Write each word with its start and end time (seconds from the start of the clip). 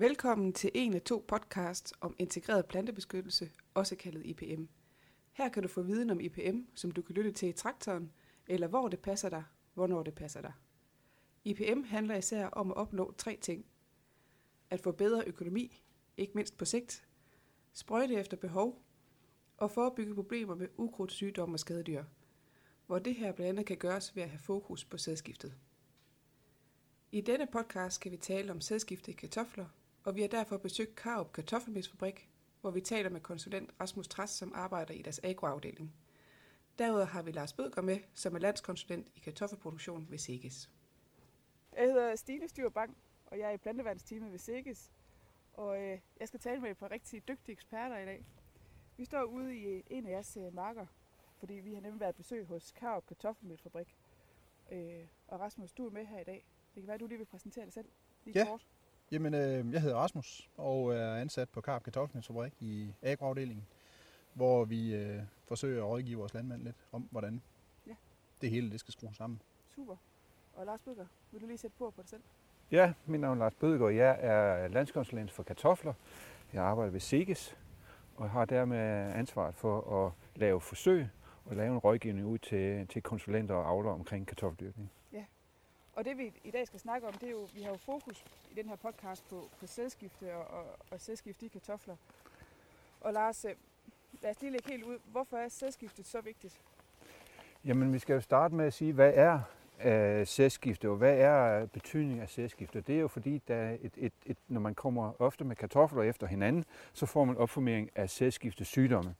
Velkommen 0.00 0.52
til 0.52 0.70
en 0.74 0.94
af 0.94 1.02
to 1.02 1.24
podcasts 1.28 1.92
om 2.00 2.16
integreret 2.18 2.66
plantebeskyttelse, 2.66 3.50
også 3.74 3.96
kaldet 3.96 4.26
IPM. 4.26 4.64
Her 5.32 5.48
kan 5.48 5.62
du 5.62 5.68
få 5.68 5.82
viden 5.82 6.10
om 6.10 6.20
IPM, 6.20 6.60
som 6.74 6.90
du 6.90 7.02
kan 7.02 7.14
lytte 7.14 7.32
til 7.32 7.48
i 7.48 7.52
traktoren, 7.52 8.12
eller 8.48 8.66
hvor 8.66 8.88
det 8.88 9.00
passer 9.00 9.28
dig, 9.28 9.44
hvornår 9.74 10.02
det 10.02 10.14
passer 10.14 10.40
dig. 10.40 10.52
IPM 11.44 11.82
handler 11.82 12.16
især 12.16 12.46
om 12.46 12.70
at 12.70 12.76
opnå 12.76 13.14
tre 13.18 13.38
ting. 13.40 13.66
At 14.70 14.80
få 14.80 14.92
bedre 14.92 15.24
økonomi, 15.26 15.82
ikke 16.16 16.32
mindst 16.34 16.56
på 16.56 16.64
sigt, 16.64 17.06
sprøjte 17.72 18.14
efter 18.14 18.36
behov, 18.36 18.82
og 19.56 19.70
forebygge 19.70 20.14
problemer 20.14 20.54
med 20.54 20.68
ukrudtssygdomme 20.76 21.54
og 21.54 21.60
skadedyr, 21.60 22.04
hvor 22.86 22.98
det 22.98 23.14
her 23.14 23.32
blandt 23.32 23.48
andet 23.48 23.66
kan 23.66 23.76
gøres 23.76 24.16
ved 24.16 24.22
at 24.22 24.30
have 24.30 24.40
fokus 24.40 24.84
på 24.84 24.98
sædskiftet. 24.98 25.54
I 27.12 27.20
denne 27.20 27.46
podcast 27.52 27.94
skal 27.94 28.12
vi 28.12 28.16
tale 28.16 28.52
om 28.52 28.60
sædskifte 28.60 29.10
i 29.10 29.14
kartofler, 29.14 29.66
og 30.08 30.16
vi 30.16 30.20
har 30.20 30.28
derfor 30.28 30.56
besøgt 30.56 30.96
Karup 30.96 31.32
Kartoffelmelsfabrik, 31.32 32.30
hvor 32.60 32.70
vi 32.70 32.80
taler 32.80 33.10
med 33.10 33.20
konsulent 33.20 33.70
Rasmus 33.80 34.08
Træs, 34.08 34.30
som 34.30 34.52
arbejder 34.54 34.94
i 34.94 35.02
deres 35.02 35.20
agroafdeling. 35.22 35.94
Derudover 36.78 37.04
har 37.04 37.22
vi 37.22 37.30
Lars 37.32 37.52
Bødger 37.52 37.82
med, 37.82 37.98
som 38.14 38.34
er 38.34 38.38
landskonsulent 38.38 39.08
i 39.14 39.18
kartoffelproduktion 39.18 40.06
ved 40.10 40.18
Segis. 40.18 40.70
Jeg 41.76 41.84
hedder 41.84 42.16
Stine 42.16 42.48
Styrbang, 42.48 42.96
og 43.26 43.38
jeg 43.38 43.48
er 43.48 43.50
i 43.52 43.56
plantevandsteamet 43.56 44.32
ved 44.32 44.38
Segis. 44.38 44.90
Og 45.52 45.82
øh, 45.82 45.98
jeg 46.20 46.28
skal 46.28 46.40
tale 46.40 46.60
med 46.60 46.70
et 46.70 46.76
par 46.78 46.90
rigtig 46.90 47.28
dygtige 47.28 47.52
eksperter 47.52 47.98
i 47.98 48.04
dag. 48.04 48.24
Vi 48.96 49.04
står 49.04 49.22
ude 49.22 49.56
i 49.56 49.82
en 49.90 50.06
af 50.06 50.10
jeres 50.10 50.36
øh, 50.36 50.54
marker, 50.54 50.86
fordi 51.38 51.54
vi 51.54 51.74
har 51.74 51.80
nemlig 51.80 52.00
været 52.00 52.14
besøg 52.16 52.46
hos 52.46 52.72
Karup 52.72 53.06
Kartoffelmelsfabrik. 53.06 53.96
Øh, 54.72 55.06
og 55.26 55.40
Rasmus, 55.40 55.72
du 55.72 55.86
er 55.86 55.90
med 55.90 56.06
her 56.06 56.20
i 56.20 56.24
dag. 56.24 56.46
Det 56.74 56.82
kan 56.82 56.86
være, 56.86 56.94
at 56.94 57.00
du 57.00 57.06
lige 57.06 57.18
vil 57.18 57.26
præsentere 57.26 57.64
dig 57.64 57.72
selv 57.72 57.88
lige 58.24 58.38
Ja. 58.38 58.44
kort. 58.44 58.66
Jamen, 59.12 59.34
øh, 59.34 59.72
jeg 59.72 59.80
hedder 59.82 59.96
Rasmus 59.96 60.48
og 60.56 60.94
er 60.94 61.14
ansat 61.16 61.48
på 61.48 61.60
Karp 61.60 61.82
Kartoffelmelsfabrik 61.82 62.52
i 62.60 62.92
agroafdelingen, 63.02 63.66
hvor 64.34 64.64
vi 64.64 64.94
øh, 64.94 65.22
forsøger 65.48 65.82
at 65.84 65.88
rådgive 65.90 66.18
vores 66.18 66.34
landmænd 66.34 66.62
lidt 66.62 66.76
om, 66.92 67.08
hvordan 67.10 67.42
Ja. 67.86 67.94
det 68.40 68.50
hele 68.50 68.70
det 68.70 68.80
skal 68.80 68.92
skrues 68.92 69.16
sammen. 69.16 69.42
Super. 69.74 69.96
Og 70.54 70.66
Lars 70.66 70.80
Bødger, 70.80 71.06
vil 71.32 71.40
du 71.40 71.46
lige 71.46 71.58
sætte 71.58 71.76
på 71.78 71.90
på 71.96 72.02
dig 72.02 72.08
selv? 72.10 72.22
Ja, 72.70 72.92
mit 73.06 73.20
navn 73.20 73.38
er 73.38 73.40
Lars 73.44 73.54
Bødegård. 73.54 73.92
Jeg 73.92 74.18
er 74.20 74.68
landskonsulent 74.68 75.30
for 75.30 75.42
kartofler. 75.42 75.94
Jeg 76.52 76.62
arbejder 76.64 76.92
ved 76.92 77.00
SIGES 77.00 77.56
og 78.16 78.30
har 78.30 78.44
dermed 78.44 78.78
ansvaret 79.14 79.54
for 79.54 80.06
at 80.06 80.12
lave 80.40 80.60
forsøg 80.60 81.08
og 81.44 81.56
lave 81.56 81.72
en 81.72 81.78
rådgivning 81.78 82.26
ud 82.26 82.38
til, 82.38 82.86
til 82.86 83.02
konsulenter 83.02 83.54
og 83.54 83.68
avlere 83.68 83.92
omkring 83.94 84.26
kartoffeldyrkning. 84.26 84.90
Og 85.98 86.04
det 86.04 86.18
vi 86.18 86.32
i 86.44 86.50
dag 86.50 86.66
skal 86.66 86.80
snakke 86.80 87.08
om, 87.08 87.14
det 87.14 87.26
er 87.26 87.30
jo, 87.30 87.48
vi 87.54 87.62
har 87.62 87.70
jo 87.70 87.76
fokus 87.76 88.24
i 88.50 88.54
den 88.54 88.68
her 88.68 88.76
podcast 88.76 89.28
på, 89.28 89.50
på 89.60 89.66
sædskifte 89.66 90.34
og, 90.34 90.58
og, 90.58 90.66
og 90.90 91.00
sædskifte 91.00 91.46
i 91.46 91.48
kartofler. 91.48 91.96
Og 93.00 93.12
Lars, 93.12 93.44
øh, 93.44 93.54
lad 94.22 94.30
os 94.30 94.40
lige 94.40 94.50
lægge 94.52 94.70
helt 94.70 94.84
ud. 94.84 94.98
Hvorfor 95.04 95.36
er 95.36 95.48
sædskiftet 95.48 96.06
så 96.06 96.20
vigtigt? 96.20 96.60
Jamen, 97.64 97.92
vi 97.92 97.98
skal 97.98 98.14
jo 98.14 98.20
starte 98.20 98.54
med 98.54 98.64
at 98.64 98.72
sige, 98.72 98.92
hvad 98.92 99.12
er 99.14 99.40
øh, 99.84 100.26
sædskifte, 100.26 100.88
og 100.88 100.96
hvad 100.96 101.18
er 101.18 101.66
betydningen 101.66 102.20
af 102.20 102.28
sædskifte? 102.28 102.80
Det 102.80 102.96
er 102.96 103.00
jo 103.00 103.08
fordi, 103.08 103.42
der 103.48 103.70
et, 103.70 103.92
et, 103.96 104.12
et, 104.26 104.36
når 104.48 104.60
man 104.60 104.74
kommer 104.74 105.22
ofte 105.22 105.44
med 105.44 105.56
kartofler 105.56 106.02
efter 106.02 106.26
hinanden, 106.26 106.64
så 106.92 107.06
får 107.06 107.24
man 107.24 107.36
opformering 107.36 107.90
af 107.94 108.10
sædskiftesygdomme. 108.10 109.14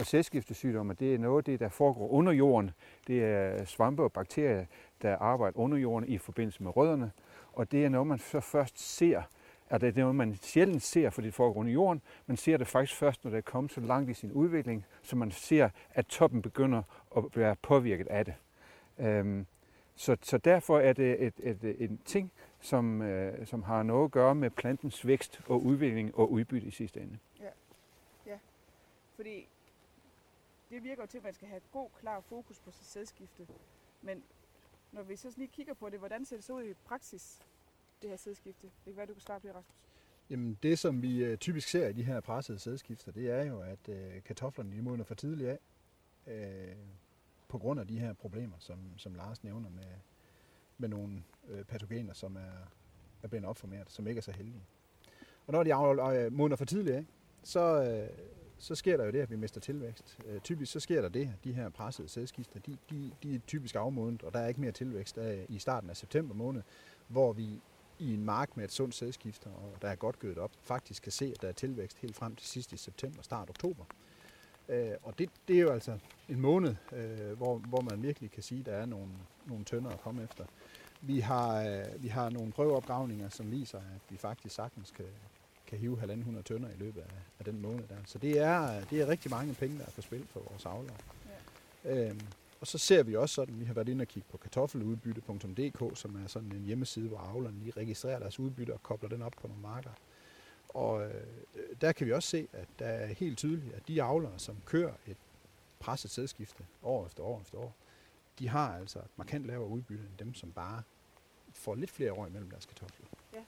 Og 0.00 0.06
sædskiftesygdomme, 0.06 0.94
det 0.94 1.14
er 1.14 1.18
noget 1.18 1.46
det, 1.46 1.60
der 1.60 1.68
foregår 1.68 2.08
under 2.08 2.32
jorden. 2.32 2.70
Det 3.06 3.24
er 3.24 3.64
svampe 3.64 4.02
og 4.02 4.12
bakterier, 4.12 4.64
der 5.02 5.16
arbejder 5.16 5.58
under 5.58 5.78
jorden 5.78 6.08
i 6.08 6.18
forbindelse 6.18 6.62
med 6.62 6.76
rødderne. 6.76 7.10
Og 7.52 7.72
det 7.72 7.84
er 7.84 7.88
noget, 7.88 8.06
man 8.06 8.18
så 8.18 8.40
først 8.40 8.96
ser, 8.96 9.22
at 9.70 9.80
det 9.80 9.88
er 9.98 10.00
noget, 10.00 10.16
man 10.16 10.34
sjældent 10.42 10.82
ser, 10.82 11.10
fordi 11.10 11.26
det 11.26 11.34
foregår 11.34 11.60
under 11.60 11.72
jorden. 11.72 12.02
Man 12.26 12.36
ser 12.36 12.56
det 12.56 12.66
faktisk 12.66 12.98
først, 12.98 13.24
når 13.24 13.30
det 13.30 13.38
er 13.38 13.42
kommet 13.42 13.72
så 13.72 13.80
langt 13.80 14.10
i 14.10 14.14
sin 14.14 14.32
udvikling, 14.32 14.84
så 15.02 15.16
man 15.16 15.30
ser, 15.30 15.68
at 15.90 16.06
toppen 16.06 16.42
begynder 16.42 16.82
at 17.16 17.24
være 17.34 17.56
påvirket 17.62 18.06
af 18.06 18.24
det. 18.24 18.34
Øhm, 18.98 19.46
så, 19.96 20.16
så 20.22 20.38
derfor 20.38 20.78
er 20.78 20.92
det 20.92 21.26
et, 21.26 21.34
et, 21.38 21.64
et, 21.64 21.82
en 21.82 22.00
ting, 22.04 22.32
som, 22.60 23.02
øh, 23.02 23.46
som 23.46 23.62
har 23.62 23.82
noget 23.82 24.04
at 24.04 24.10
gøre 24.10 24.34
med 24.34 24.50
plantens 24.50 25.06
vækst 25.06 25.40
og 25.46 25.64
udvikling 25.64 26.14
og 26.14 26.32
udbytte 26.32 26.66
i 26.66 26.70
sidste 26.70 27.00
ende. 27.00 27.18
Fordi 29.16 29.48
det 30.70 30.84
virker 30.84 31.02
jo 31.02 31.06
til, 31.06 31.18
at 31.18 31.24
man 31.24 31.34
skal 31.34 31.48
have 31.48 31.60
god, 31.72 31.88
klar 32.00 32.20
fokus 32.20 32.60
på 32.60 32.70
sit 32.70 32.86
sædskifte. 32.86 33.46
Men 34.02 34.22
når 34.92 35.02
vi 35.02 35.16
så 35.16 35.34
lige 35.36 35.48
kigger 35.48 35.74
på 35.74 35.88
det, 35.88 35.98
hvordan 35.98 36.24
ser 36.24 36.36
det 36.36 36.44
så 36.44 36.52
ud 36.52 36.62
i 36.62 36.74
praksis, 36.74 37.40
det 38.02 38.10
her 38.10 38.16
sædskifte? 38.16 38.66
Det 38.66 38.84
kan 38.84 38.96
være, 38.96 39.06
du 39.06 39.12
kan 39.12 39.20
svare 39.20 39.40
på 39.40 39.46
det, 39.46 39.54
Rasmus. 39.54 39.76
Jamen, 40.30 40.58
det 40.62 40.78
som 40.78 41.02
vi 41.02 41.24
øh, 41.24 41.38
typisk 41.38 41.68
ser 41.68 41.88
i 41.88 41.92
de 41.92 42.04
her 42.04 42.20
pressede 42.20 42.58
sædskifter, 42.58 43.12
det 43.12 43.30
er 43.30 43.44
jo, 43.44 43.60
at 43.60 43.88
øh, 43.88 44.22
kartoflerne 44.22 44.76
de 44.76 44.82
modner 44.82 45.04
for 45.04 45.14
tidligt 45.14 45.50
af, 45.50 45.58
øh, 46.26 46.76
på 47.54 47.58
grund 47.58 47.80
af 47.80 47.86
de 47.86 47.98
her 47.98 48.12
problemer, 48.12 48.56
som, 48.58 48.78
som 48.96 49.14
Lars 49.14 49.44
nævner 49.44 49.70
med, 49.70 49.92
med 50.78 50.88
nogle 50.88 51.22
øh, 51.48 51.64
patogener, 51.64 52.12
som 52.12 52.36
er, 52.36 52.68
er 53.22 53.28
blevet 53.28 53.44
opformeret, 53.44 53.90
som 53.90 54.06
ikke 54.06 54.18
er 54.18 54.22
så 54.22 54.32
heldige. 54.32 54.62
Og 55.46 55.52
når 55.52 55.62
de 55.62 55.74
af- 55.74 56.24
øh, 56.26 56.32
modner 56.32 56.56
for 56.56 56.64
tidligt 56.64 57.06
så, 57.42 57.82
øh, 57.82 58.18
så 58.58 58.74
sker 58.74 58.96
der 58.96 59.04
jo 59.04 59.10
det, 59.10 59.18
at 59.20 59.30
vi 59.30 59.36
mister 59.36 59.60
tilvækst. 59.60 60.18
Øh, 60.26 60.40
typisk 60.40 60.72
så 60.72 60.80
sker 60.80 61.00
der 61.02 61.08
det, 61.08 61.20
at 61.20 61.44
de 61.44 61.52
her 61.52 61.68
pressede 61.68 62.08
sædskifter, 62.08 62.60
de, 62.60 62.76
de, 62.90 63.10
de 63.22 63.34
er 63.34 63.38
typisk 63.46 63.74
afmodnet, 63.74 64.22
og 64.22 64.34
der 64.34 64.40
er 64.40 64.46
ikke 64.48 64.60
mere 64.60 64.72
tilvækst 64.72 65.18
af, 65.18 65.46
i 65.48 65.58
starten 65.58 65.90
af 65.90 65.96
september 65.96 66.34
måned, 66.34 66.62
hvor 67.08 67.32
vi 67.32 67.60
i 67.98 68.14
en 68.14 68.24
mark 68.24 68.56
med 68.56 68.64
et 68.64 68.72
sundt 68.72 68.94
sædskifter, 68.94 69.50
og 69.50 69.82
der 69.82 69.88
er 69.88 69.96
godt 69.96 70.18
gødet 70.18 70.38
op, 70.38 70.50
faktisk 70.60 71.02
kan 71.02 71.12
se, 71.12 71.32
at 71.34 71.42
der 71.42 71.48
er 71.48 71.52
tilvækst 71.52 71.98
helt 71.98 72.16
frem 72.16 72.36
til 72.36 72.48
sidst 72.48 72.72
i 72.72 72.76
september, 72.76 73.22
start 73.22 73.50
oktober. 73.50 73.84
Øh, 74.68 74.90
og 75.02 75.18
det, 75.18 75.30
det 75.48 75.56
er 75.56 75.60
jo 75.60 75.70
altså 75.70 75.98
en 76.28 76.40
måned, 76.40 76.74
øh, 76.92 77.36
hvor, 77.36 77.56
hvor 77.56 77.80
man 77.80 78.02
virkelig 78.02 78.30
kan 78.30 78.42
sige, 78.42 78.60
at 78.60 78.66
der 78.66 78.72
er 78.72 78.86
nogle, 78.86 79.08
nogle 79.46 79.64
tønder 79.64 79.90
at 79.90 80.00
komme 80.00 80.22
efter. 80.22 80.44
Vi 81.00 81.20
har, 81.20 81.62
øh, 81.68 82.02
vi 82.02 82.08
har 82.08 82.30
nogle 82.30 82.52
prøveopgravninger, 82.52 83.28
som 83.28 83.50
viser, 83.50 83.78
at 83.78 84.00
vi 84.10 84.16
faktisk 84.16 84.54
sagtens 84.54 84.90
kan, 84.90 85.06
kan 85.66 85.78
hive 85.78 86.02
1.500 86.02 86.42
tønder 86.42 86.68
i 86.68 86.76
løbet 86.78 87.00
af, 87.00 87.14
af 87.38 87.44
den 87.44 87.62
måned 87.62 87.88
der. 87.88 87.96
Så 88.06 88.18
det 88.18 88.38
er, 88.38 88.84
det 88.84 89.00
er 89.00 89.08
rigtig 89.08 89.30
mange 89.30 89.54
penge, 89.54 89.78
der 89.78 89.84
er 89.84 89.90
på 89.90 90.00
spil 90.00 90.26
for 90.26 90.40
vores 90.50 90.66
avlere. 90.66 90.96
Ja. 91.84 92.08
Øhm, 92.08 92.20
og 92.60 92.66
så 92.66 92.78
ser 92.78 93.02
vi 93.02 93.16
også 93.16 93.34
sådan, 93.34 93.60
vi 93.60 93.64
har 93.64 93.74
været 93.74 93.88
inde 93.88 94.02
og 94.02 94.08
kigge 94.08 94.28
på 94.30 94.36
kartoffeludbytte.dk, 94.36 95.98
som 95.98 96.22
er 96.24 96.26
sådan 96.26 96.52
en 96.52 96.64
hjemmeside, 96.64 97.08
hvor 97.08 97.18
avlerne 97.18 97.58
lige 97.58 97.72
registrerer 97.76 98.18
deres 98.18 98.40
udbytte 98.40 98.72
og 98.72 98.82
kobler 98.82 99.08
den 99.08 99.22
op 99.22 99.32
på 99.40 99.48
nogle 99.48 99.62
marker. 99.62 99.90
Og 100.74 101.06
øh, 101.06 101.24
der 101.80 101.92
kan 101.92 102.06
vi 102.06 102.12
også 102.12 102.28
se, 102.28 102.48
at 102.52 102.68
der 102.78 102.86
er 102.86 103.06
helt 103.06 103.38
tydeligt, 103.38 103.74
at 103.74 103.88
de 103.88 104.02
avlere, 104.02 104.38
som 104.38 104.56
kører 104.66 104.94
et 105.06 105.16
presset 105.80 106.10
sædskifte 106.10 106.66
år 106.82 107.06
efter 107.06 107.22
år 107.22 107.40
efter 107.40 107.58
år, 107.58 107.74
de 108.38 108.48
har 108.48 108.76
altså 108.78 108.98
et 108.98 109.10
markant 109.16 109.46
lavere 109.46 109.68
udbytte 109.68 110.04
end 110.04 110.16
dem, 110.18 110.34
som 110.34 110.52
bare 110.52 110.82
får 111.52 111.74
lidt 111.74 111.90
flere 111.90 112.12
år 112.12 112.26
imellem 112.26 112.50
deres 112.50 112.66
kartofler. 112.66 113.06
Ja. 113.34 113.44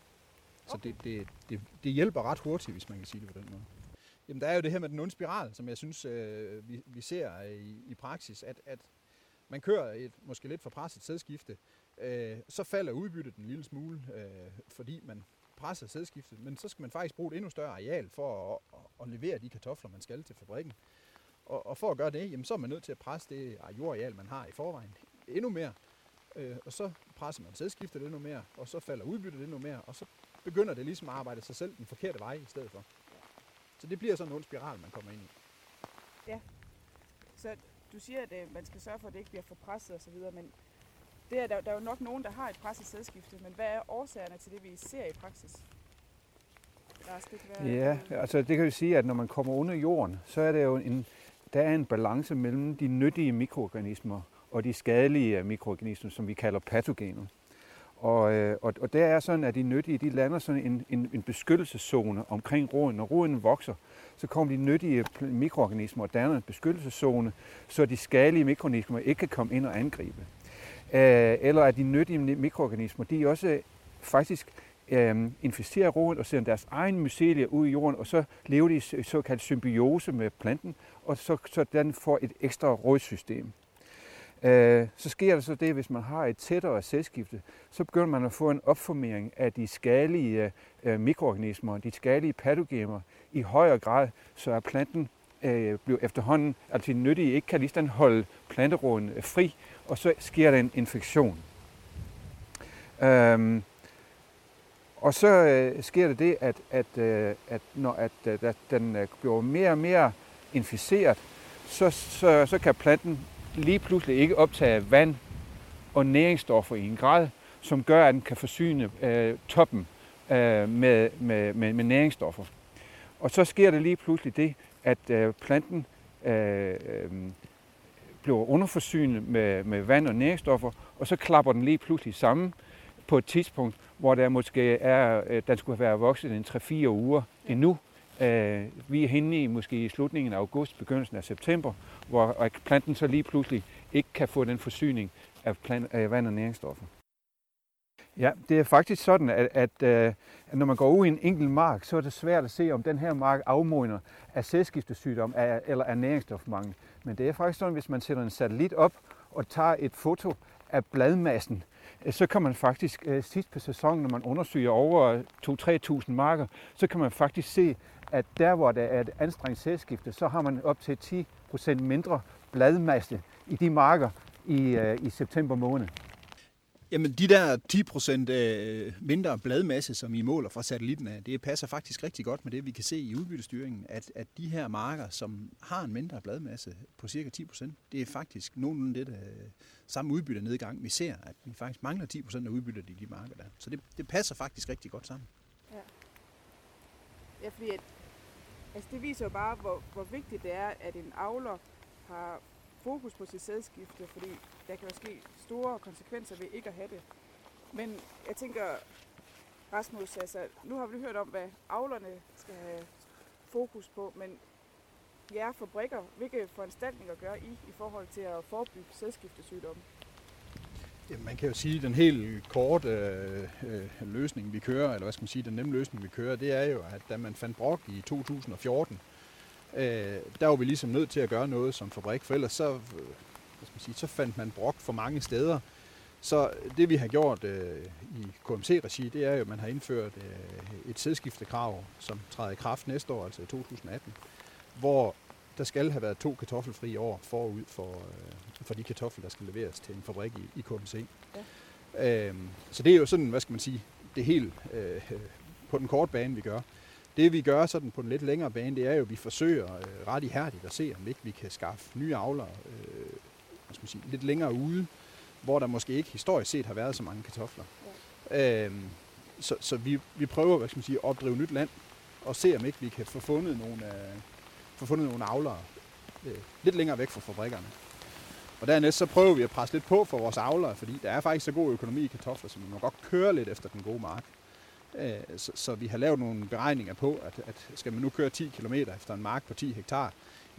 Så 0.66 0.74
Okay. 0.74 0.88
det, 0.88 1.04
det, 1.04 1.28
det, 1.48 1.60
det 1.84 1.92
hjælper 1.92 2.22
ret 2.22 2.38
hurtigt, 2.38 2.74
hvis 2.74 2.88
man 2.88 2.98
kan 2.98 3.06
sige 3.06 3.20
det 3.20 3.32
på 3.32 3.38
den 3.38 3.48
måde. 3.50 3.62
Jamen, 4.28 4.40
der 4.40 4.46
er 4.48 4.54
jo 4.54 4.60
det 4.60 4.70
her 4.72 4.78
med 4.78 4.88
den 4.88 4.98
onde 5.00 5.10
spiral, 5.10 5.54
som 5.54 5.68
jeg 5.68 5.76
synes, 5.76 6.04
øh, 6.04 6.68
vi, 6.68 6.82
vi 6.86 7.00
ser 7.00 7.42
i, 7.42 7.82
i 7.86 7.94
praksis, 7.94 8.42
at, 8.42 8.60
at 8.66 8.78
man 9.48 9.60
kører 9.60 9.92
et 9.92 10.12
måske 10.22 10.48
lidt 10.48 10.60
for 10.62 10.70
presset 10.70 11.02
sædskifte, 11.02 11.56
øh, 11.98 12.38
så 12.48 12.64
falder 12.64 12.92
udbyttet 12.92 13.36
en 13.36 13.44
lille 13.44 13.64
smule, 13.64 14.00
øh, 14.14 14.50
fordi 14.68 15.00
man 15.02 15.24
presser 15.56 15.86
sædskiftet, 15.86 16.38
men 16.38 16.56
så 16.56 16.68
skal 16.68 16.82
man 16.82 16.90
faktisk 16.90 17.14
bruge 17.14 17.32
et 17.32 17.36
endnu 17.36 17.50
større 17.50 17.70
areal 17.70 18.10
for 18.10 18.54
at, 18.54 18.60
at, 18.72 18.86
at 19.02 19.08
levere 19.08 19.38
de 19.38 19.48
kartofler, 19.48 19.90
man 19.90 20.00
skal 20.00 20.24
til 20.24 20.36
fabrikken. 20.36 20.72
Og, 21.46 21.66
og 21.66 21.78
for 21.78 21.90
at 21.90 21.96
gøre 21.96 22.10
det, 22.10 22.30
jamen, 22.30 22.44
så 22.44 22.54
er 22.54 22.58
man 22.58 22.70
nødt 22.70 22.84
til 22.84 22.92
at 22.92 22.98
presse 22.98 23.28
det 23.28 23.58
jordareal, 23.78 24.14
man 24.14 24.26
har 24.26 24.46
i 24.46 24.52
forvejen, 24.52 24.96
endnu 25.28 25.48
mere. 25.48 25.72
Øh, 26.36 26.56
og 26.66 26.72
så 26.72 26.92
presser 27.16 27.42
man 27.42 27.54
sædskiftet 27.54 28.02
endnu 28.02 28.18
mere, 28.18 28.44
og 28.56 28.68
så 28.68 28.80
falder 28.80 29.04
udbyttet 29.04 29.42
endnu 29.42 29.58
mere, 29.58 29.82
og 29.82 29.96
så 29.96 30.04
begynder 30.44 30.74
det 30.74 30.84
ligesom 30.84 31.08
at 31.08 31.14
arbejde 31.14 31.42
sig 31.42 31.56
selv 31.56 31.76
den 31.76 31.86
forkerte 31.86 32.20
vej 32.20 32.32
i 32.32 32.44
stedet 32.48 32.70
for. 32.70 32.84
Så 33.78 33.86
det 33.86 33.98
bliver 33.98 34.16
sådan 34.16 34.32
en 34.32 34.36
ond 34.36 34.44
spiral, 34.44 34.78
man 34.78 34.90
kommer 34.90 35.10
ind 35.10 35.22
i. 35.22 35.28
Ja. 36.26 36.40
Så 37.34 37.56
du 37.92 37.98
siger, 37.98 38.22
at 38.22 38.32
øh, 38.32 38.54
man 38.54 38.66
skal 38.66 38.80
sørge 38.80 38.98
for, 38.98 39.08
at 39.08 39.12
det 39.12 39.18
ikke 39.18 39.30
bliver 39.30 39.42
for 39.42 39.54
presset 39.54 39.96
osv., 39.96 40.14
men 40.32 40.52
det 41.30 41.42
er, 41.42 41.46
der, 41.46 41.60
der 41.60 41.70
er 41.70 41.74
jo 41.74 41.80
nok 41.80 42.00
nogen, 42.00 42.22
der 42.22 42.30
har 42.30 42.48
et 42.48 42.58
presset 42.62 42.86
sædskifte, 42.86 43.36
men 43.42 43.52
hvad 43.56 43.66
er 43.66 43.80
årsagerne 43.88 44.38
til 44.38 44.52
det, 44.52 44.64
vi 44.64 44.76
ser 44.76 45.04
i 45.04 45.12
praksis? 45.20 45.62
Lars, 47.06 47.24
det 47.24 47.38
kan 47.40 47.66
være, 47.66 47.74
Ja, 47.74 47.98
altså 48.20 48.38
det 48.38 48.56
kan 48.56 48.64
vi 48.64 48.70
sige, 48.70 48.98
at 48.98 49.06
når 49.06 49.14
man 49.14 49.28
kommer 49.28 49.52
under 49.52 49.74
jorden, 49.74 50.20
så 50.24 50.40
er 50.40 50.52
der 50.52 50.60
jo 50.60 50.76
en, 50.76 51.06
der 51.52 51.60
er 51.60 51.74
en 51.74 51.84
balance 51.84 52.34
mellem 52.34 52.76
de 52.76 52.88
nyttige 52.88 53.32
mikroorganismer 53.32 54.20
og 54.50 54.64
de 54.64 54.72
skadelige 54.72 55.38
øh, 55.38 55.46
mikroorganismer, 55.46 56.10
som 56.10 56.28
vi 56.28 56.34
kalder 56.34 56.58
patogener. 56.58 57.22
Øh, 57.22 57.26
og, 58.04 58.22
og, 58.62 58.74
og 58.80 58.92
der 58.92 59.06
er 59.06 59.20
sådan, 59.20 59.44
at 59.44 59.54
de 59.54 59.62
nyttige, 59.62 59.98
de 59.98 60.10
lander 60.10 60.38
sådan 60.38 60.66
en, 60.66 60.84
en, 60.88 61.10
en 61.12 61.22
beskyttelseszone 61.22 62.30
omkring 62.30 62.74
roden. 62.74 62.96
Når 62.96 63.04
roden 63.04 63.42
vokser, 63.42 63.74
så 64.16 64.26
kommer 64.26 64.56
de 64.56 64.62
nyttige 64.62 65.04
mikroorganismer 65.20 66.04
og 66.04 66.14
danner 66.14 66.36
en 66.36 66.42
beskyttelseszone, 66.42 67.32
så 67.68 67.86
de 67.86 67.96
skadelige 67.96 68.44
mikroorganismer 68.44 68.98
ikke 68.98 69.18
kan 69.18 69.28
komme 69.28 69.54
ind 69.54 69.66
og 69.66 69.78
angribe. 69.78 70.26
Øh, 70.92 71.38
eller 71.40 71.62
at 71.62 71.76
de 71.76 71.82
nyttige 71.82 72.18
mikroorganismer, 72.18 73.04
de 73.04 73.28
også 73.28 73.60
faktisk 74.00 74.46
øh, 74.88 75.30
inficerer 75.42 75.88
roden 75.88 76.18
og 76.18 76.26
sender 76.26 76.44
deres 76.44 76.66
egen 76.70 77.00
mycelie 77.00 77.52
ud 77.52 77.66
i 77.66 77.70
jorden, 77.70 77.98
og 77.98 78.06
så 78.06 78.24
lever 78.46 78.68
de 78.68 78.76
i 78.76 79.02
såkaldt 79.02 79.42
symbiose 79.42 80.12
med 80.12 80.30
planten, 80.30 80.74
og 81.04 81.18
så, 81.18 81.36
så 81.50 81.64
den 81.72 81.92
får 81.92 82.18
et 82.22 82.32
ekstra 82.40 82.72
rodsystem. 82.72 83.52
Øh, 84.42 84.88
så 84.96 85.08
sker 85.08 85.34
der 85.34 85.40
så 85.40 85.54
det, 85.54 85.74
hvis 85.74 85.90
man 85.90 86.02
har 86.02 86.26
et 86.26 86.36
tættere 86.36 86.82
sædskifte, 86.82 87.42
så 87.70 87.84
begynder 87.84 88.06
man 88.06 88.24
at 88.24 88.32
få 88.32 88.50
en 88.50 88.60
opformering 88.64 89.32
af 89.36 89.52
de 89.52 89.66
skadelige 89.66 90.52
øh, 90.82 91.00
mikroorganismer, 91.00 91.78
de 91.78 91.90
skadelige 91.92 92.32
patogener 92.32 93.00
i 93.32 93.42
højere 93.42 93.78
grad, 93.78 94.08
så 94.34 94.50
er 94.52 94.60
planten 94.60 95.08
øh, 95.42 95.78
bliver 95.84 95.98
efterhånden, 96.02 96.54
altså 96.72 96.92
de 96.92 96.98
nyttige 96.98 97.32
ikke 97.32 97.46
kan 97.46 97.60
lige 97.60 97.88
holde 97.88 98.24
planteråden 98.48 99.12
øh, 99.16 99.22
fri, 99.22 99.54
og 99.88 99.98
så 99.98 100.12
sker 100.18 100.50
der 100.50 100.58
en 100.58 100.70
infektion. 100.74 101.38
Øhm, 103.02 103.62
og 104.96 105.14
så 105.14 105.28
øh, 105.28 105.82
sker 105.82 106.08
det 106.08 106.18
det, 106.18 106.36
at, 106.40 106.56
at, 106.70 106.98
øh, 106.98 107.34
at 107.48 107.60
når 107.74 107.92
at, 107.92 108.12
øh, 108.26 108.38
at 108.42 108.56
den 108.70 108.96
øh, 108.96 109.06
bliver 109.20 109.40
mere 109.40 109.70
og 109.70 109.78
mere 109.78 110.12
inficeret, 110.52 111.18
så, 111.66 111.90
så, 111.90 112.46
så 112.46 112.58
kan 112.58 112.74
planten 112.74 113.18
lige 113.54 113.78
pludselig 113.78 114.18
ikke 114.18 114.38
optage 114.38 114.90
vand 114.90 115.14
og 115.94 116.06
næringsstoffer 116.06 116.76
i 116.76 116.86
en 116.86 116.96
grad, 116.96 117.28
som 117.60 117.82
gør, 117.84 118.06
at 118.06 118.14
den 118.14 118.22
kan 118.22 118.36
forsyne 118.36 118.90
øh, 119.02 119.34
toppen 119.48 119.86
øh, 120.30 120.68
med, 120.68 121.10
med, 121.20 121.54
med, 121.54 121.72
med 121.72 121.84
næringsstoffer. 121.84 122.44
Og 123.20 123.30
så 123.30 123.44
sker 123.44 123.70
der 123.70 123.78
lige 123.78 123.96
pludselig 123.96 124.36
det, 124.36 124.54
at 124.86 125.10
øh, 125.10 125.32
planten 125.32 125.86
øh, 126.24 126.74
øh, 126.88 127.10
bliver 128.22 128.50
underforsynet 128.50 129.28
med, 129.28 129.64
med 129.64 129.82
vand 129.82 130.08
og 130.08 130.14
næringsstoffer, 130.14 130.70
og 130.98 131.06
så 131.06 131.16
klapper 131.16 131.52
den 131.52 131.64
lige 131.64 131.78
pludselig 131.78 132.14
sammen 132.14 132.54
på 133.06 133.18
et 133.18 133.24
tidspunkt, 133.24 133.76
hvor 133.98 134.14
der 134.14 134.28
måske 134.28 134.76
er, 134.76 135.22
øh, 135.26 135.42
den 135.46 135.58
skulle 135.58 135.78
være 135.80 135.98
vokset 135.98 136.32
en 136.32 136.44
3-4 136.48 136.88
uger 136.88 137.22
endnu. 137.46 137.78
Øh, 138.20 138.64
vi 138.88 139.04
er 139.04 139.08
henne 139.08 139.42
i 139.42 139.46
måske 139.46 139.84
i 139.84 139.88
slutningen 139.88 140.32
af 140.32 140.36
august, 140.36 140.78
begyndelsen 140.78 141.16
af 141.16 141.24
september, 141.24 141.72
hvor 142.08 142.48
planten 142.64 142.94
så 142.94 143.06
lige 143.06 143.22
pludselig 143.22 143.62
ikke 143.92 144.08
kan 144.14 144.28
få 144.28 144.44
den 144.44 144.58
forsyning 144.58 145.10
af, 145.44 145.56
plant, 145.56 145.94
af 145.94 146.10
vand 146.10 146.26
og 146.26 146.32
næringsstoffer. 146.32 146.84
Ja, 148.18 148.30
det 148.48 148.58
er 148.58 148.64
faktisk 148.64 149.04
sådan, 149.04 149.30
at, 149.30 149.48
at, 149.54 149.82
øh, 149.82 150.14
at 150.46 150.58
når 150.58 150.66
man 150.66 150.76
går 150.76 150.90
ud 150.90 151.06
i 151.06 151.08
en 151.08 151.18
enkelt 151.22 151.50
mark, 151.50 151.84
så 151.84 151.96
er 151.96 152.00
det 152.00 152.12
svært 152.12 152.44
at 152.44 152.50
se, 152.50 152.70
om 152.70 152.82
den 152.82 152.98
her 152.98 153.14
mark 153.14 153.40
afmodner 153.46 153.98
af 154.34 154.44
sædskiftesygdom 154.44 155.34
eller 155.66 155.84
af 155.84 155.98
næringsstofmangel. 155.98 156.74
Men 157.04 157.16
det 157.16 157.28
er 157.28 157.32
faktisk 157.32 157.58
sådan, 157.58 157.72
hvis 157.72 157.88
man 157.88 158.00
sætter 158.00 158.22
en 158.22 158.30
satellit 158.30 158.72
op 158.72 158.92
og 159.30 159.48
tager 159.48 159.76
et 159.78 159.96
foto 159.96 160.32
af 160.70 160.84
bladmassen, 160.84 161.62
øh, 162.04 162.12
så 162.12 162.26
kan 162.26 162.42
man 162.42 162.54
faktisk 162.54 163.02
øh, 163.06 163.24
sidst 163.24 163.50
på 163.50 163.58
sæsonen, 163.58 164.02
når 164.02 164.10
man 164.10 164.22
undersøger 164.22 164.70
over 164.70 165.22
2-3.000 166.08 166.12
marker, 166.12 166.46
så 166.74 166.86
kan 166.86 167.00
man 167.00 167.10
faktisk 167.10 167.52
se, 167.52 167.76
at 168.12 168.26
der, 168.38 168.54
hvor 168.54 168.72
der 168.72 168.82
er 168.82 169.00
et 169.00 169.10
anstrengt 169.18 169.58
sædskifte, 169.58 170.12
så 170.12 170.28
har 170.28 170.42
man 170.42 170.60
op 170.64 170.80
til 170.80 171.26
10% 171.54 171.74
mindre 171.74 172.20
bladmasse 172.52 173.20
i 173.46 173.56
de 173.56 173.70
marker 173.70 174.10
i, 174.46 174.78
i 175.02 175.10
september 175.10 175.54
måned. 175.54 175.86
Jamen, 176.90 177.12
de 177.12 177.28
der 177.28 177.56
10% 178.28 178.32
øh, 178.32 178.92
mindre 179.00 179.38
bladmasse, 179.38 179.94
som 179.94 180.14
I 180.14 180.22
måler 180.22 180.48
fra 180.48 180.62
satellitten 180.62 181.08
af, 181.08 181.24
det 181.24 181.42
passer 181.42 181.66
faktisk 181.66 182.02
rigtig 182.02 182.24
godt 182.24 182.44
med 182.44 182.52
det, 182.52 182.66
vi 182.66 182.70
kan 182.70 182.84
se 182.84 182.98
i 182.98 183.14
udbyttestyringen, 183.14 183.86
at, 183.88 184.12
at 184.14 184.26
de 184.36 184.48
her 184.48 184.68
marker, 184.68 185.08
som 185.08 185.52
har 185.62 185.84
en 185.84 185.92
mindre 185.92 186.20
bladmasse 186.20 186.76
på 186.98 187.08
cirka 187.08 187.30
10%, 187.42 187.70
det 187.92 188.02
er 188.02 188.06
faktisk 188.06 188.56
nogenlunde 188.56 188.98
det, 188.98 189.06
der, 189.06 189.20
øh, 189.20 189.50
samme 189.86 190.14
udbytte 190.14 190.40
nedgang, 190.40 190.82
vi 190.82 190.88
ser, 190.88 191.14
at 191.22 191.36
vi 191.44 191.54
faktisk 191.54 191.82
mangler 191.82 192.06
10% 192.14 192.46
af 192.46 192.50
udbyttet 192.50 192.90
i 192.90 192.94
de 192.94 193.06
marker 193.06 193.34
der. 193.34 193.44
Så 193.58 193.70
det, 193.70 193.80
det 193.96 194.08
passer 194.08 194.34
faktisk 194.34 194.68
rigtig 194.68 194.90
godt 194.90 195.06
sammen. 195.06 195.28
Ja, 195.72 195.80
ja 197.42 197.48
fordi 197.48 197.70
at, 197.70 197.80
altså 198.74 198.88
det 198.92 199.02
viser 199.02 199.24
jo 199.24 199.28
bare, 199.28 199.56
hvor, 199.56 199.82
hvor 199.92 200.04
vigtigt 200.04 200.42
det 200.42 200.54
er, 200.54 200.72
at 200.80 200.96
en 200.96 201.12
avler 201.16 201.58
har 202.06 202.40
fokus 202.86 203.14
på 203.14 203.26
sit 203.26 203.42
sædskifte, 203.42 204.06
fordi 204.06 204.30
der 204.68 204.76
kan 204.76 204.88
jo 204.88 204.94
ske 204.94 205.22
store 205.38 205.78
konsekvenser 205.78 206.36
ved 206.36 206.46
ikke 206.52 206.68
at 206.68 206.74
have 206.74 206.88
det. 206.88 207.00
Men 207.72 207.88
jeg 208.28 208.36
tænker, 208.36 208.64
Rasmus, 209.72 210.16
altså, 210.16 210.38
nu 210.64 210.78
har 210.78 210.86
vi 210.86 210.98
hørt 211.00 211.16
om, 211.16 211.28
hvad 211.28 211.48
avlerne 211.68 212.12
skal 212.36 212.54
have 212.54 212.82
fokus 213.44 213.88
på, 213.88 214.12
men 214.16 214.30
jer 215.34 215.52
fabrikker, 215.52 216.02
hvilke 216.16 216.48
foranstaltninger 216.54 217.14
gør 217.14 217.34
I 217.34 217.52
i 217.68 217.72
forhold 217.78 218.06
til 218.12 218.20
at 218.20 218.44
forebygge 218.44 218.88
sædskiftesygdomme? 218.92 219.82
Ja, 221.10 221.16
man 221.18 221.36
kan 221.36 221.48
jo 221.48 221.54
sige, 221.54 221.76
at 221.76 221.82
den 221.82 221.94
helt 221.94 222.48
korte 222.48 222.88
øh, 222.88 223.48
øh, 223.66 223.88
løsning, 224.00 224.52
vi 224.52 224.58
kører, 224.58 224.94
eller 224.94 225.04
hvad 225.04 225.12
skal 225.12 225.22
man 225.22 225.28
sige, 225.28 225.42
den 225.42 225.52
nemme 225.52 225.72
løsning, 225.72 226.02
vi 226.02 226.08
kører, 226.08 226.36
det 226.36 226.52
er 226.52 226.64
jo, 226.64 226.82
at 226.90 227.02
da 227.08 227.16
man 227.16 227.34
fandt 227.34 227.56
brok 227.56 227.80
i 227.88 228.00
2014, 228.00 228.94
øh, 228.94 229.15
der 230.40 230.46
var 230.46 230.56
vi 230.56 230.64
ligesom 230.64 230.90
nødt 230.90 231.10
til 231.10 231.20
at 231.20 231.28
gøre 231.28 231.48
noget 231.48 231.74
som 231.74 231.90
fabrik, 231.90 232.22
for 232.22 232.34
ellers 232.34 232.52
så, 232.52 232.70
øh, 232.70 232.78
hvad 232.78 233.62
skal 233.62 233.74
man 233.74 233.80
sige, 233.80 233.94
så 233.94 234.06
fandt 234.06 234.36
man 234.36 234.50
brok 234.50 234.74
for 234.78 234.92
mange 234.92 235.20
steder. 235.20 235.60
Så 236.20 236.50
det 236.76 236.88
vi 236.88 236.96
har 236.96 237.08
gjort 237.08 237.44
øh, 237.44 237.84
i 238.18 238.26
KMC-regi, 238.44 239.08
det 239.08 239.24
er 239.24 239.34
jo, 239.34 239.40
at 239.40 239.48
man 239.48 239.60
har 239.60 239.68
indført 239.68 240.12
øh, 240.16 240.90
et 240.90 240.98
sædskiftekrav, 240.98 241.84
som 241.98 242.20
træder 242.30 242.50
i 242.50 242.54
kraft 242.54 242.88
næste 242.88 243.12
år, 243.12 243.24
altså 243.24 243.42
i 243.42 243.46
2018, 243.46 244.12
hvor 244.80 245.14
der 245.58 245.64
skal 245.64 245.90
have 245.90 246.02
været 246.02 246.18
to 246.18 246.34
kartoffelfri 246.38 246.96
år 246.96 247.20
forud 247.22 247.62
for, 247.66 247.90
øh, 247.90 248.32
for 248.62 248.74
de 248.74 248.82
kartofler, 248.82 249.22
der 249.22 249.28
skal 249.28 249.46
leveres 249.46 249.80
til 249.80 249.94
en 249.94 250.02
fabrik 250.02 250.32
i, 250.36 250.58
i 250.58 250.62
KMC. 250.62 251.04
Ja. 251.94 252.28
Øhm, 252.28 252.48
så 252.70 252.82
det 252.82 252.92
er 252.92 252.96
jo 252.96 253.06
sådan, 253.06 253.26
hvad 253.26 253.40
skal 253.40 253.52
man 253.52 253.60
sige, 253.60 253.82
det 254.16 254.24
helt 254.24 254.54
øh, 254.72 255.02
på 255.70 255.78
den 255.78 255.88
korte 255.88 256.12
bane, 256.12 256.34
vi 256.34 256.40
gør. 256.40 256.60
Det 257.16 257.32
vi 257.32 257.40
gør 257.40 257.66
sådan 257.66 257.90
på 257.90 258.02
den 258.02 258.10
lidt 258.10 258.22
længere 258.22 258.50
bane, 258.50 258.76
det 258.76 258.86
er 258.86 258.94
jo, 258.94 259.02
at 259.02 259.10
vi 259.10 259.16
forsøger 259.16 259.76
øh, 259.76 260.06
ret 260.06 260.24
ihærdigt 260.24 260.64
at 260.64 260.74
se, 260.74 260.94
om 261.00 261.08
ikke 261.08 261.20
vi 261.22 261.30
kan 261.30 261.50
skaffe 261.50 261.98
nye 261.98 262.16
avlere 262.16 262.48
øh, 262.66 263.06
hvad 263.66 263.74
skal 263.74 263.82
man 263.82 263.88
sige, 263.88 264.02
lidt 264.10 264.24
længere 264.24 264.52
ude, 264.52 264.86
hvor 265.42 265.58
der 265.58 265.66
måske 265.66 265.92
ikke 265.92 266.10
historisk 266.10 266.50
set 266.50 266.66
har 266.66 266.74
været 266.74 266.96
så 266.96 267.02
mange 267.02 267.22
kartofler. 267.22 267.64
Ja. 268.30 268.64
Øhm, 268.64 268.84
så 269.40 269.54
så 269.60 269.76
vi, 269.76 270.00
vi 270.16 270.26
prøver 270.26 270.58
hvad 270.58 270.68
skal 270.68 270.78
man 270.78 270.84
sige, 270.84 270.98
at 270.98 271.04
opdrive 271.04 271.36
nyt 271.36 271.50
land, 271.50 271.68
og 272.24 272.36
se 272.36 272.56
om 272.56 272.64
ikke 272.64 272.78
vi 272.80 272.88
kan 272.88 273.06
få 273.06 273.20
fundet 273.20 273.58
nogle, 273.58 273.86
øh, 273.86 274.18
få 274.76 274.86
fundet 274.86 275.08
nogle 275.08 275.24
avlere 275.24 275.58
øh, 276.26 276.38
lidt 276.62 276.76
længere 276.76 276.98
væk 276.98 277.10
fra 277.10 277.20
fabrikkerne. 277.20 277.66
Og 278.60 278.66
dernæst 278.66 278.98
så 278.98 279.06
prøver 279.06 279.34
vi 279.34 279.42
at 279.42 279.50
presse 279.50 279.74
lidt 279.74 279.86
på 279.86 280.04
for 280.04 280.18
vores 280.18 280.36
avlere, 280.36 280.76
fordi 280.76 280.98
der 281.02 281.10
er 281.10 281.20
faktisk 281.20 281.44
så 281.44 281.52
god 281.52 281.72
økonomi 281.72 282.04
i 282.04 282.06
kartofler, 282.06 282.50
så 282.50 282.58
vi 282.58 282.64
må 282.72 282.78
godt 282.78 282.94
køre 283.02 283.34
lidt 283.34 283.48
efter 283.48 283.68
den 283.68 283.82
gode 283.82 284.00
mark. 284.00 284.24
Øh, 284.94 285.12
så, 285.36 285.52
så 285.54 285.74
vi 285.74 285.86
har 285.86 285.98
lavet 285.98 286.18
nogle 286.18 286.46
beregninger 286.48 286.94
på, 286.94 287.20
at, 287.22 287.40
at 287.46 287.66
skal 287.74 287.92
man 287.92 288.02
nu 288.02 288.08
køre 288.08 288.30
10 288.30 288.48
km 288.48 288.74
efter 288.74 289.14
en 289.14 289.22
mark 289.22 289.44
på 289.44 289.54
10 289.54 289.72
hektar, 289.72 290.12